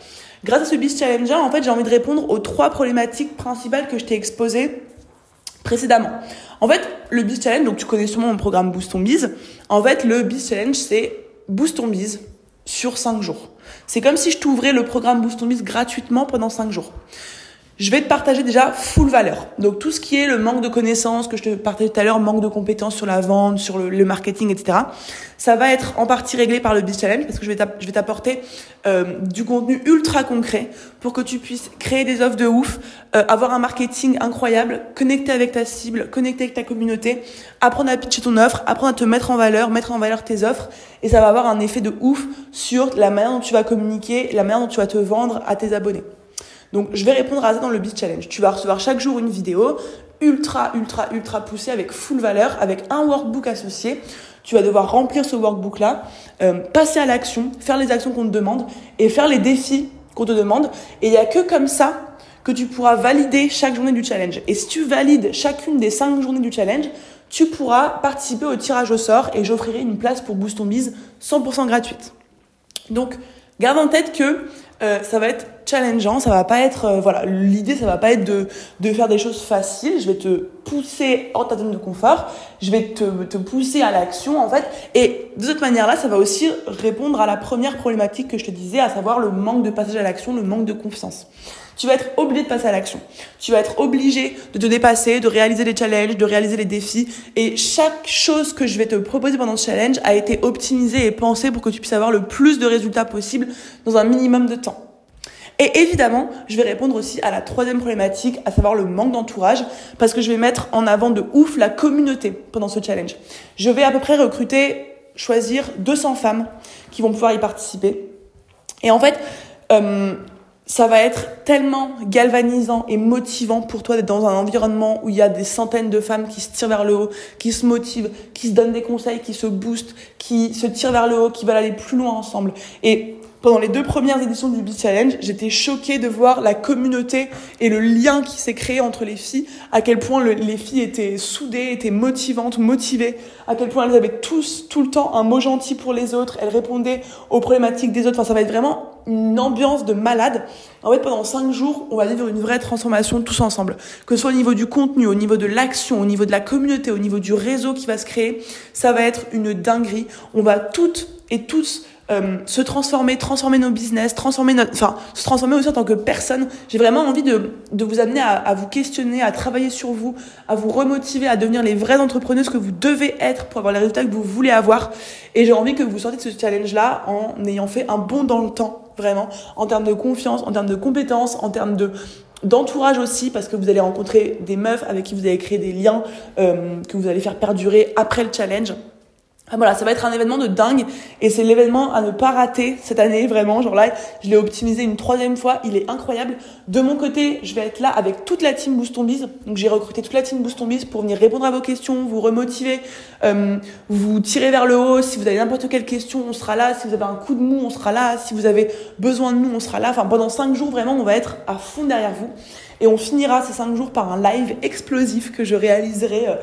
Grâce 0.43 0.61
à 0.61 0.65
ce 0.65 0.75
Beast 0.75 0.99
Challenger, 0.99 1.33
en 1.33 1.51
fait, 1.51 1.63
j'ai 1.63 1.69
envie 1.69 1.83
de 1.83 1.89
répondre 1.89 2.29
aux 2.29 2.39
trois 2.39 2.69
problématiques 2.69 3.37
principales 3.37 3.87
que 3.87 3.97
je 3.97 4.05
t'ai 4.05 4.15
exposées 4.15 4.83
précédemment. 5.63 6.11
En 6.61 6.67
fait, 6.67 6.81
le 7.09 7.23
Beast 7.23 7.43
Challenge, 7.43 7.65
donc 7.65 7.77
tu 7.77 7.85
connais 7.85 8.07
sûrement 8.07 8.27
mon 8.27 8.37
programme 8.37 8.71
Boost 8.71 8.91
ton 8.91 8.99
Biz. 8.99 9.31
En 9.69 9.83
fait, 9.83 10.03
le 10.03 10.23
Beast 10.23 10.49
Challenge, 10.49 10.75
c'est 10.75 11.15
Boost 11.49 11.77
ton 11.77 11.87
Biz 11.87 12.21
sur 12.65 12.97
5 12.97 13.21
jours. 13.21 13.49
C'est 13.85 14.01
comme 14.01 14.17
si 14.17 14.31
je 14.31 14.37
t'ouvrais 14.37 14.73
le 14.73 14.85
programme 14.85 15.21
Boost 15.21 15.39
ton 15.39 15.45
Biz 15.45 15.63
gratuitement 15.63 16.25
pendant 16.25 16.49
5 16.49 16.71
jours 16.71 16.91
je 17.79 17.91
vais 17.91 18.01
te 18.01 18.07
partager 18.07 18.41
déjà 18.41 18.71
full 18.71 19.07
valeur. 19.07 19.47
Donc 19.59 19.77
tout 19.77 19.91
ce 19.91 19.99
qui 19.99 20.15
est 20.19 20.25
le 20.25 20.39
manque 20.39 20.61
de 20.61 20.67
connaissances 20.67 21.27
que 21.27 21.37
je 21.37 21.43
te 21.43 21.55
partageais 21.55 21.89
tout 21.89 21.99
à 21.99 22.03
l'heure, 22.03 22.19
manque 22.19 22.41
de 22.41 22.47
compétences 22.47 22.95
sur 22.95 23.05
la 23.05 23.21
vente, 23.21 23.59
sur 23.59 23.77
le, 23.77 24.05
marketing, 24.05 24.49
etc. 24.49 24.79
Ça 25.37 25.55
va 25.55 25.71
être 25.71 25.93
en 25.99 26.07
partie 26.07 26.37
réglé 26.37 26.59
par 26.59 26.73
le 26.73 26.81
Biz 26.81 26.99
Challenge 26.99 27.25
parce 27.25 27.37
que 27.37 27.45
je 27.45 27.51
vais 27.51 27.91
t'apporter 27.91 28.41
euh, 28.87 29.19
du 29.21 29.45
contenu 29.45 29.81
ultra 29.85 30.23
concret 30.23 30.71
pour 31.01 31.13
que 31.13 31.21
tu 31.21 31.37
puisses 31.37 31.69
créer 31.77 32.03
des 32.03 32.21
offres 32.21 32.35
de 32.35 32.47
ouf, 32.47 32.79
euh, 33.15 33.23
avoir 33.27 33.53
un 33.53 33.59
marketing 33.59 34.17
incroyable, 34.21 34.81
connecter 34.95 35.31
avec 35.31 35.51
ta 35.51 35.63
cible, 35.63 36.09
connecter 36.09 36.45
avec 36.45 36.55
ta 36.55 36.63
communauté, 36.63 37.21
apprendre 37.61 37.91
à 37.91 37.97
pitcher 37.97 38.21
ton 38.21 38.37
offre, 38.37 38.63
apprendre 38.65 38.93
à 38.93 38.95
te 38.95 39.03
mettre 39.03 39.29
en 39.29 39.37
valeur, 39.37 39.69
mettre 39.69 39.91
en 39.91 39.99
valeur 39.99 40.23
tes 40.23 40.43
offres 40.43 40.69
et 41.03 41.09
ça 41.09 41.21
va 41.21 41.27
avoir 41.27 41.45
un 41.45 41.59
effet 41.59 41.81
de 41.81 41.93
ouf 42.01 42.25
sur 42.51 42.95
la 42.95 43.11
manière 43.11 43.31
dont 43.31 43.39
tu 43.39 43.53
vas 43.53 43.63
communiquer, 43.63 44.31
la 44.33 44.43
manière 44.43 44.61
dont 44.61 44.67
tu 44.67 44.77
vas 44.77 44.87
te 44.87 44.97
vendre 44.97 45.43
à 45.45 45.55
tes 45.55 45.73
abonnés. 45.73 46.03
Donc, 46.73 46.89
je 46.93 47.05
vais 47.05 47.13
répondre 47.13 47.43
à 47.45 47.53
ça 47.53 47.59
dans 47.59 47.69
le 47.69 47.79
Beast 47.79 47.99
Challenge. 47.99 48.27
Tu 48.27 48.41
vas 48.41 48.51
recevoir 48.51 48.79
chaque 48.79 48.99
jour 48.99 49.19
une 49.19 49.29
vidéo 49.29 49.77
ultra, 50.21 50.71
ultra, 50.75 51.07
ultra 51.11 51.45
poussée 51.45 51.71
avec 51.71 51.91
full 51.91 52.19
valeur, 52.19 52.57
avec 52.59 52.83
un 52.89 53.05
workbook 53.05 53.47
associé. 53.47 54.01
Tu 54.43 54.55
vas 54.55 54.61
devoir 54.61 54.91
remplir 54.91 55.25
ce 55.25 55.35
workbook-là, 55.35 56.03
euh, 56.41 56.53
passer 56.53 56.99
à 56.99 57.05
l'action, 57.05 57.51
faire 57.59 57.77
les 57.77 57.91
actions 57.91 58.11
qu'on 58.11 58.25
te 58.25 58.31
demande 58.31 58.65
et 58.97 59.09
faire 59.09 59.27
les 59.27 59.39
défis 59.39 59.89
qu'on 60.15 60.25
te 60.25 60.31
demande. 60.31 60.69
Et 61.01 61.07
il 61.07 61.11
n'y 61.11 61.17
a 61.17 61.25
que 61.25 61.39
comme 61.39 61.67
ça 61.67 62.07
que 62.43 62.51
tu 62.53 62.65
pourras 62.65 62.95
valider 62.95 63.49
chaque 63.49 63.75
journée 63.75 63.91
du 63.91 64.03
challenge. 64.03 64.41
Et 64.47 64.53
si 64.53 64.67
tu 64.67 64.85
valides 64.85 65.33
chacune 65.33 65.77
des 65.79 65.89
cinq 65.89 66.21
journées 66.21 66.39
du 66.39 66.51
challenge, 66.51 66.85
tu 67.29 67.47
pourras 67.47 67.89
participer 67.89 68.45
au 68.45 68.55
tirage 68.55 68.89
au 68.89 68.97
sort 68.97 69.29
et 69.33 69.43
j'offrirai 69.43 69.81
une 69.81 69.97
place 69.97 70.21
pour 70.21 70.35
Boost 70.35 70.57
ton 70.57 70.65
Biz 70.65 70.95
100% 71.21 71.67
gratuite. 71.67 72.13
Donc, 72.89 73.15
garde 73.59 73.77
en 73.77 73.89
tête 73.89 74.13
que 74.13 74.47
euh, 74.81 75.01
ça 75.01 75.19
va 75.19 75.27
être 75.27 75.47
challengeant, 75.65 76.19
ça 76.19 76.29
va 76.29 76.43
pas 76.43 76.61
être 76.61 76.85
euh, 76.85 76.99
voilà, 77.01 77.25
l'idée 77.25 77.75
ça 77.75 77.85
va 77.85 77.97
pas 77.97 78.11
être 78.11 78.23
de 78.23 78.47
de 78.79 78.93
faire 78.93 79.07
des 79.07 79.17
choses 79.17 79.41
faciles, 79.41 79.99
je 79.99 80.07
vais 80.07 80.17
te 80.17 80.35
pousser 80.65 81.31
hors 81.33 81.47
ta 81.47 81.57
zone 81.57 81.71
de 81.71 81.77
confort, 81.77 82.27
je 82.61 82.69
vais 82.69 82.93
te 82.93 83.23
te 83.23 83.37
pousser 83.37 83.81
à 83.81 83.91
l'action 83.91 84.39
en 84.39 84.49
fait. 84.49 84.63
Et 84.93 85.31
de 85.35 85.43
cette 85.43 85.61
manière-là, 85.61 85.95
ça 85.95 86.07
va 86.07 86.17
aussi 86.17 86.49
répondre 86.67 87.19
à 87.19 87.25
la 87.25 87.37
première 87.37 87.77
problématique 87.77 88.27
que 88.27 88.37
je 88.37 88.45
te 88.45 88.51
disais 88.51 88.79
à 88.79 88.89
savoir 88.89 89.19
le 89.19 89.31
manque 89.31 89.63
de 89.63 89.71
passage 89.71 89.95
à 89.95 90.03
l'action, 90.03 90.35
le 90.35 90.43
manque 90.43 90.65
de 90.65 90.73
confiance. 90.73 91.27
Tu 91.77 91.87
vas 91.87 91.93
être 91.93 92.09
obligé 92.17 92.43
de 92.43 92.47
passer 92.47 92.67
à 92.67 92.71
l'action. 92.71 92.99
Tu 93.39 93.51
vas 93.51 93.59
être 93.59 93.79
obligé 93.79 94.35
de 94.53 94.59
te 94.59 94.65
dépasser, 94.65 95.19
de 95.19 95.27
réaliser 95.27 95.63
les 95.63 95.75
challenges, 95.75 96.17
de 96.17 96.25
réaliser 96.25 96.57
les 96.57 96.65
défis. 96.65 97.07
Et 97.35 97.55
chaque 97.55 98.07
chose 98.07 98.53
que 98.53 98.65
je 98.65 98.77
vais 98.77 98.87
te 98.87 98.95
proposer 98.95 99.37
pendant 99.37 99.55
ce 99.55 99.67
challenge 99.67 99.97
a 100.03 100.15
été 100.15 100.39
optimisée 100.41 101.05
et 101.05 101.11
pensée 101.11 101.51
pour 101.51 101.61
que 101.61 101.69
tu 101.69 101.79
puisses 101.79 101.93
avoir 101.93 102.11
le 102.11 102.23
plus 102.23 102.57
de 102.57 102.65
résultats 102.65 103.05
possible 103.05 103.47
dans 103.85 103.97
un 103.97 104.03
minimum 104.03 104.47
de 104.47 104.55
temps. 104.55 104.83
Et 105.59 105.79
évidemment, 105.79 106.29
je 106.47 106.55
vais 106.55 106.63
répondre 106.63 106.95
aussi 106.95 107.19
à 107.21 107.31
la 107.31 107.41
troisième 107.41 107.77
problématique, 107.77 108.39
à 108.45 108.51
savoir 108.51 108.75
le 108.75 108.85
manque 108.85 109.11
d'entourage, 109.11 109.63
parce 109.97 110.13
que 110.13 110.21
je 110.21 110.31
vais 110.31 110.37
mettre 110.37 110.69
en 110.71 110.85
avant 110.85 111.09
de 111.09 111.23
ouf 111.33 111.57
la 111.57 111.69
communauté 111.69 112.31
pendant 112.31 112.67
ce 112.67 112.81
challenge. 112.81 113.15
Je 113.55 113.69
vais 113.69 113.83
à 113.83 113.91
peu 113.91 113.99
près 113.99 114.17
recruter, 114.17 114.85
choisir 115.15 115.65
200 115.79 116.15
femmes 116.15 116.47
qui 116.91 117.01
vont 117.01 117.11
pouvoir 117.11 117.33
y 117.33 117.39
participer. 117.39 118.07
Et 118.83 118.91
en 118.91 118.99
fait, 118.99 119.19
euh, 119.71 120.13
ça 120.67 120.87
va 120.87 121.01
être 121.01 121.43
tellement 121.45 121.91
galvanisant 122.03 122.85
et 122.89 122.97
motivant 122.97 123.61
pour 123.61 123.83
toi 123.83 123.95
d'être 123.95 124.05
dans 124.05 124.27
un 124.27 124.35
environnement 124.35 124.99
où 125.03 125.09
il 125.09 125.15
y 125.15 125.21
a 125.21 125.29
des 125.29 125.45
centaines 125.45 125.89
de 125.89 126.01
femmes 126.01 126.27
qui 126.27 126.41
se 126.41 126.51
tirent 126.51 126.67
vers 126.67 126.83
le 126.83 126.93
haut, 126.93 127.09
qui 127.39 127.53
se 127.53 127.65
motivent, 127.65 128.11
qui 128.33 128.49
se 128.49 128.53
donnent 128.53 128.73
des 128.73 128.81
conseils, 128.81 129.21
qui 129.21 129.33
se 129.33 129.47
boostent, 129.47 129.95
qui 130.17 130.53
se 130.53 130.67
tirent 130.67 130.91
vers 130.91 131.07
le 131.07 131.19
haut, 131.19 131.29
qui 131.29 131.45
veulent 131.45 131.55
aller 131.55 131.71
plus 131.71 131.97
loin 131.97 132.11
ensemble. 132.11 132.53
Et 132.83 133.15
pendant 133.41 133.59
les 133.59 133.69
deux 133.69 133.83
premières 133.83 134.21
éditions 134.21 134.49
du 134.49 134.61
Beat 134.61 134.77
Challenge, 134.77 135.13
j'étais 135.21 135.49
choquée 135.49 135.99
de 135.99 136.07
voir 136.09 136.41
la 136.41 136.53
communauté 136.53 137.29
et 137.61 137.69
le 137.69 137.79
lien 137.79 138.21
qui 138.21 138.37
s'est 138.37 138.55
créé 138.55 138.81
entre 138.81 139.05
les 139.05 139.15
filles, 139.15 139.45
à 139.71 139.81
quel 139.81 139.99
point 139.99 140.21
les 140.21 140.57
filles 140.57 140.81
étaient 140.81 141.17
soudées, 141.17 141.69
étaient 141.71 141.91
motivantes, 141.91 142.57
motivées, 142.57 143.15
à 143.47 143.55
quel 143.55 143.69
point 143.69 143.87
elles 143.87 143.95
avaient 143.95 144.19
tous, 144.19 144.65
tout 144.67 144.81
le 144.81 144.89
temps, 144.89 145.15
un 145.15 145.23
mot 145.23 145.39
gentil 145.39 145.75
pour 145.75 145.93
les 145.93 146.13
autres, 146.13 146.37
elles 146.41 146.49
répondaient 146.49 147.01
aux 147.29 147.39
problématiques 147.39 147.93
des 147.93 148.05
autres. 148.05 148.19
Enfin, 148.19 148.27
ça 148.27 148.33
va 148.33 148.41
être 148.41 148.51
vraiment 148.51 148.86
une 149.07 149.39
ambiance 149.39 149.85
de 149.85 149.93
malade. 149.93 150.43
En 150.83 150.91
fait, 150.91 150.99
pendant 150.99 151.23
cinq 151.23 151.51
jours, 151.51 151.87
on 151.91 151.97
va 151.97 152.05
vivre 152.05 152.27
une 152.27 152.39
vraie 152.39 152.59
transformation 152.59 153.21
tous 153.21 153.39
ensemble. 153.41 153.77
Que 154.05 154.15
ce 154.15 154.21
soit 154.21 154.31
au 154.31 154.35
niveau 154.35 154.53
du 154.53 154.67
contenu, 154.67 155.07
au 155.07 155.15
niveau 155.15 155.37
de 155.37 155.45
l'action, 155.45 155.99
au 156.01 156.05
niveau 156.05 156.25
de 156.25 156.31
la 156.31 156.39
communauté, 156.39 156.91
au 156.91 156.97
niveau 156.97 157.19
du 157.19 157.33
réseau 157.33 157.73
qui 157.73 157.85
va 157.85 157.97
se 157.97 158.05
créer, 158.05 158.43
ça 158.73 158.91
va 158.93 159.01
être 159.01 159.25
une 159.31 159.53
dinguerie. 159.53 160.07
On 160.33 160.43
va 160.43 160.59
toutes 160.59 161.07
et 161.29 161.43
tous 161.43 161.85
euh, 162.09 162.37
se 162.45 162.61
transformer, 162.61 163.17
transformer 163.17 163.57
nos 163.57 163.69
business, 163.69 164.15
transformer 164.15 164.53
notre, 164.53 164.71
enfin, 164.71 164.95
se 165.13 165.25
transformer 165.25 165.55
aussi 165.55 165.67
en 165.67 165.73
tant 165.73 165.83
que 165.83 165.93
personne. 165.93 166.47
J'ai 166.69 166.77
vraiment 166.77 167.01
envie 167.01 167.23
de, 167.23 167.51
de 167.73 167.83
vous 167.83 167.99
amener 167.99 168.21
à, 168.21 168.29
à, 168.29 168.53
vous 168.53 168.67
questionner, 168.67 169.21
à 169.21 169.33
travailler 169.33 169.69
sur 169.69 169.91
vous, 169.91 170.15
à 170.47 170.55
vous 170.55 170.69
remotiver, 170.69 171.27
à 171.27 171.35
devenir 171.35 171.63
les 171.63 171.75
vraies 171.75 171.97
entrepreneuses 171.97 172.47
que 172.49 172.57
vous 172.57 172.71
devez 172.71 173.15
être 173.19 173.47
pour 173.47 173.59
avoir 173.59 173.73
les 173.73 173.79
résultats 173.79 174.05
que 174.05 174.11
vous 174.11 174.23
voulez 174.23 174.51
avoir. 174.51 174.91
Et 175.35 175.45
j'ai 175.45 175.51
envie 175.51 175.75
que 175.75 175.83
vous 175.83 175.99
sortiez 175.99 176.17
de 176.17 176.33
ce 176.33 176.39
challenge-là 176.39 177.03
en 177.07 177.43
ayant 177.43 177.67
fait 177.67 177.85
un 177.89 177.97
bond 177.97 178.23
dans 178.23 178.39
le 178.39 178.51
temps, 178.51 178.86
vraiment, 178.97 179.29
en 179.55 179.67
termes 179.67 179.83
de 179.83 179.93
confiance, 179.93 180.43
en 180.43 180.51
termes 180.51 180.67
de 180.67 180.75
compétences, 180.75 181.37
en 181.41 181.49
termes 181.49 181.75
de 181.75 181.91
d'entourage 182.43 182.99
aussi 182.99 183.31
parce 183.31 183.47
que 183.47 183.55
vous 183.55 183.67
allez 183.67 183.79
rencontrer 183.79 184.37
des 184.45 184.57
meufs 184.57 184.83
avec 184.87 185.05
qui 185.05 185.15
vous 185.15 185.21
allez 185.21 185.39
créer 185.39 185.57
des 185.57 185.71
liens 185.71 186.03
euh, 186.37 186.83
que 186.87 186.95
vous 186.95 187.07
allez 187.07 187.19
faire 187.19 187.35
perdurer 187.35 187.93
après 187.95 188.23
le 188.23 188.29
challenge. 188.31 188.73
Ah, 189.49 189.55
voilà, 189.55 189.75
ça 189.75 189.85
va 189.85 189.93
être 189.93 190.03
un 190.03 190.11
événement 190.11 190.37
de 190.37 190.47
dingue 190.47 190.83
et 191.21 191.29
c'est 191.29 191.43
l'événement 191.43 191.93
à 191.93 192.01
ne 192.01 192.11
pas 192.11 192.31
rater 192.31 192.75
cette 192.83 192.99
année 192.99 193.27
vraiment. 193.27 193.61
Genre 193.61 193.75
là, 193.75 193.93
je 194.21 194.29
l'ai 194.29 194.35
optimisé 194.35 194.83
une 194.83 194.97
troisième 194.97 195.37
fois, 195.37 195.61
il 195.63 195.77
est 195.77 195.89
incroyable. 195.89 196.35
De 196.67 196.81
mon 196.81 196.97
côté, 196.97 197.39
je 197.43 197.55
vais 197.55 197.61
être 197.61 197.79
là 197.79 197.87
avec 197.87 198.25
toute 198.25 198.41
la 198.41 198.51
team 198.51 198.75
Boost. 198.75 198.93
Donc 198.93 199.07
j'ai 199.55 199.69
recruté 199.69 200.01
toute 200.01 200.11
la 200.11 200.21
team 200.21 200.39
Boost 200.43 200.59
pour 200.89 201.01
venir 201.01 201.17
répondre 201.17 201.45
à 201.45 201.51
vos 201.51 201.61
questions, 201.61 202.03
vous 202.03 202.19
remotiver, 202.19 202.81
euh, 203.23 203.55
vous 203.87 204.19
tirer 204.19 204.51
vers 204.51 204.65
le 204.65 204.77
haut. 204.77 205.01
Si 205.01 205.17
vous 205.17 205.25
avez 205.25 205.37
n'importe 205.37 205.69
quelle 205.69 205.85
question, 205.85 206.25
on 206.27 206.33
sera 206.33 206.57
là. 206.57 206.73
Si 206.73 206.85
vous 206.85 206.93
avez 206.93 207.05
un 207.05 207.15
coup 207.15 207.33
de 207.33 207.41
mou, 207.41 207.61
on 207.63 207.69
sera 207.69 207.93
là. 207.93 208.17
Si 208.17 208.33
vous 208.33 208.47
avez 208.47 208.69
besoin 208.99 209.31
de 209.31 209.37
nous, 209.37 209.55
on 209.55 209.61
sera 209.61 209.79
là. 209.79 209.91
Enfin, 209.91 210.05
pendant 210.05 210.27
cinq 210.27 210.55
jours, 210.55 210.71
vraiment, 210.71 210.95
on 210.95 211.03
va 211.03 211.15
être 211.15 211.37
à 211.47 211.55
fond 211.55 211.85
derrière 211.85 212.11
vous. 212.11 212.29
Et 212.79 212.87
on 212.87 212.97
finira 212.97 213.41
ces 213.41 213.53
cinq 213.53 213.75
jours 213.75 213.91
par 213.91 214.11
un 214.11 214.21
live 214.21 214.55
explosif 214.61 215.31
que 215.31 215.43
je 215.43 215.55
réaliserai 215.55 216.27
euh, 216.27 216.35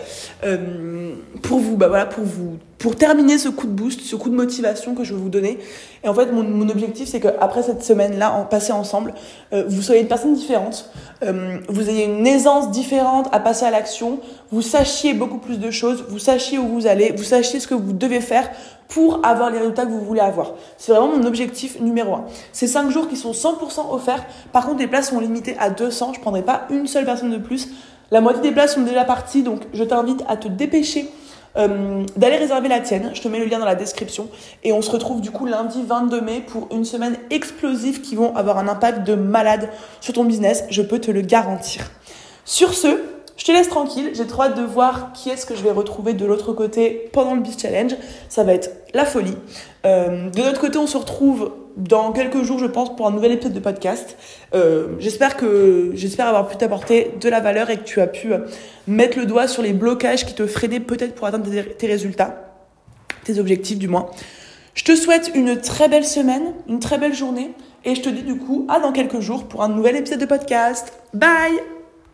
euh, 0.45 1.15
pour 1.43 1.61
vous, 1.61 1.77
bah 1.77 1.89
voilà, 1.89 2.07
pour 2.07 2.25
vous 2.25 2.59
pour 2.85 2.97
terminer 2.97 3.39
ce 3.39 3.49
coup 3.49 3.67
de 3.67 3.73
boost, 3.73 4.03
ce 4.03 4.15
coup 4.15 4.29
de 4.29 4.35
motivation 4.35 4.95
que 4.95 5.05
je 5.05 5.15
vais 5.15 5.19
vous 5.19 5.31
donner. 5.31 5.59
Et 6.05 6.09
en 6.09 6.13
fait, 6.13 6.27
mon, 6.27 6.69
objectif, 6.69 7.09
c'est 7.09 7.19
qu'après 7.19 7.63
cette 7.63 7.83
semaine-là, 7.83 8.35
en 8.35 8.45
passer 8.45 8.73
ensemble, 8.73 9.15
euh, 9.55 9.65
vous 9.67 9.81
soyez 9.81 10.03
une 10.03 10.07
personne 10.07 10.35
différente, 10.35 10.91
euh, 11.23 11.57
vous 11.71 11.89
ayez 11.89 12.05
une 12.05 12.27
aisance 12.27 12.71
différente 12.73 13.31
à 13.33 13.41
passer 13.41 13.65
à 13.65 13.71
l'action, 13.71 14.21
vous 14.53 14.61
sachiez 14.61 15.15
beaucoup 15.15 15.39
plus 15.39 15.59
de 15.59 15.71
choses, 15.71 16.05
vous 16.11 16.19
sachiez 16.19 16.59
où 16.59 16.69
vous 16.69 16.87
allez, 16.87 17.15
vous 17.17 17.25
sachiez 17.25 17.59
ce 17.59 17.67
que 17.67 17.73
vous 17.73 17.95
devez 17.95 18.21
faire 18.21 18.51
pour 18.89 19.21
avoir 19.25 19.51
les 19.51 19.59
résultats 19.59 19.85
que 19.85 19.91
vous 19.91 20.05
voulez 20.05 20.21
avoir. 20.21 20.53
C'est 20.79 20.93
vraiment 20.93 21.17
mon 21.17 21.25
objectif 21.25 21.81
numéro 21.81 22.15
un. 22.15 22.25
Ces 22.53 22.67
cinq 22.67 22.91
jours 22.91 23.09
qui 23.09 23.17
sont 23.17 23.33
100% 23.33 23.93
offerts. 23.93 24.25
Par 24.53 24.67
contre, 24.67 24.79
les 24.79 24.87
places 24.87 25.11
sont 25.11 25.21
limitées 25.21 25.57
à 25.59 25.71
200. 25.71 26.13
Je 26.15 26.21
prendrai 26.21 26.43
pas 26.43 26.67
une 26.71 26.87
seule 26.87 27.05
personne 27.05 27.31
de 27.31 27.39
plus. 27.39 27.69
La 28.11 28.21
moitié 28.21 28.43
des 28.43 28.53
places 28.53 28.75
sont 28.75 28.83
déjà 28.83 29.05
parties, 29.05 29.43
donc 29.43 29.63
je 29.73 29.83
t'invite 29.83 30.23
à 30.29 30.37
te 30.37 30.47
dépêcher 30.49 31.11
euh, 31.57 32.05
d'aller 32.17 32.37
réserver 32.37 32.69
la 32.69 32.81
tienne. 32.81 33.11
Je 33.15 33.23
te 33.23 33.29
mets 33.29 33.39
le 33.39 33.47
lien 33.47 33.59
dans 33.59 33.65
la 33.65 33.75
description. 33.75 34.29
Et 34.63 34.73
on 34.73 34.83
se 34.83 34.91
retrouve 34.91 35.21
du 35.21 35.31
coup 35.31 35.47
lundi 35.47 35.83
22 35.87 36.21
mai 36.21 36.41
pour 36.47 36.69
une 36.73 36.85
semaine 36.85 37.17
explosive 37.31 38.01
qui 38.01 38.17
vont 38.17 38.35
avoir 38.37 38.59
un 38.59 38.69
impact 38.69 39.07
de 39.07 39.15
malade 39.15 39.71
sur 40.01 40.15
ton 40.15 40.25
business. 40.25 40.65
Je 40.69 40.83
peux 40.83 40.99
te 40.99 41.11
le 41.11 41.21
garantir. 41.21 41.91
Sur 42.45 42.75
ce, 42.75 43.01
je 43.37 43.45
te 43.45 43.53
laisse 43.53 43.69
tranquille. 43.69 44.11
J'ai 44.15 44.27
trop 44.27 44.43
hâte 44.43 44.57
de 44.57 44.63
voir 44.63 45.13
qui 45.13 45.31
est-ce 45.31 45.47
que 45.47 45.55
je 45.55 45.63
vais 45.63 45.71
retrouver 45.71 46.13
de 46.13 46.25
l'autre 46.25 46.53
côté 46.53 47.09
pendant 47.13 47.35
le 47.35 47.41
Beast 47.41 47.61
Challenge. 47.61 47.95
Ça 48.29 48.45
va 48.45 48.55
être 48.55 48.71
la 48.95 49.05
folie. 49.05 49.37
Euh, 49.87 50.31
de 50.31 50.43
notre 50.43 50.61
côté, 50.61 50.79
on 50.79 50.87
se 50.87 50.97
retrouve 50.97 51.53
dans 51.77 52.13
quelques 52.13 52.43
jours, 52.43 52.59
je 52.59 52.67
pense, 52.67 52.95
pour 52.95 53.07
un 53.07 53.11
nouvel 53.11 53.33
épisode 53.33 53.53
de 53.53 53.61
podcast. 53.61 54.17
Euh, 54.55 54.89
j'espère 55.01 55.37
que 55.37 55.91
j'espère 55.95 56.29
avoir 56.29 56.47
pu 56.47 56.57
t'apporter 56.57 57.13
de 57.21 57.29
la 57.29 57.41
valeur 57.41 57.71
et 57.71 57.79
que 57.79 57.85
tu 57.85 58.01
as 58.01 58.07
pu 58.07 58.33
mettre 58.87 59.19
le 59.19 59.27
doigt 59.27 59.49
sur 59.49 59.63
les 59.63 59.73
blocages 59.73 60.25
qui 60.25 60.35
te 60.35 60.47
freinaient 60.47 60.81
peut-être 60.81 61.15
pour 61.15 61.27
atteindre 61.27 61.51
tes 61.77 61.87
résultats, 61.87 62.55
tes 63.25 63.41
objectifs 63.41 63.79
du 63.79 63.89
moins. 63.89 64.11
Je 64.75 64.85
te 64.85 64.95
souhaite 64.97 65.31
une 65.35 65.61
très 65.61 65.89
belle 65.89 66.05
semaine, 66.05 66.53
une 66.69 66.81
très 66.81 66.99
belle 66.99 67.15
journée 67.15 67.53
et 67.85 67.95
je 67.95 68.03
te 68.03 68.09
dis 68.09 68.23
du 68.23 68.39
coup 68.39 68.67
à 68.69 68.81
dans 68.81 68.93
quelques 68.93 69.21
jours 69.21 69.45
pour 69.45 69.63
un 69.63 69.69
nouvel 69.69 69.97
épisode 69.97 70.21
de 70.21 70.27
podcast. 70.27 70.93
Bye 71.13 71.74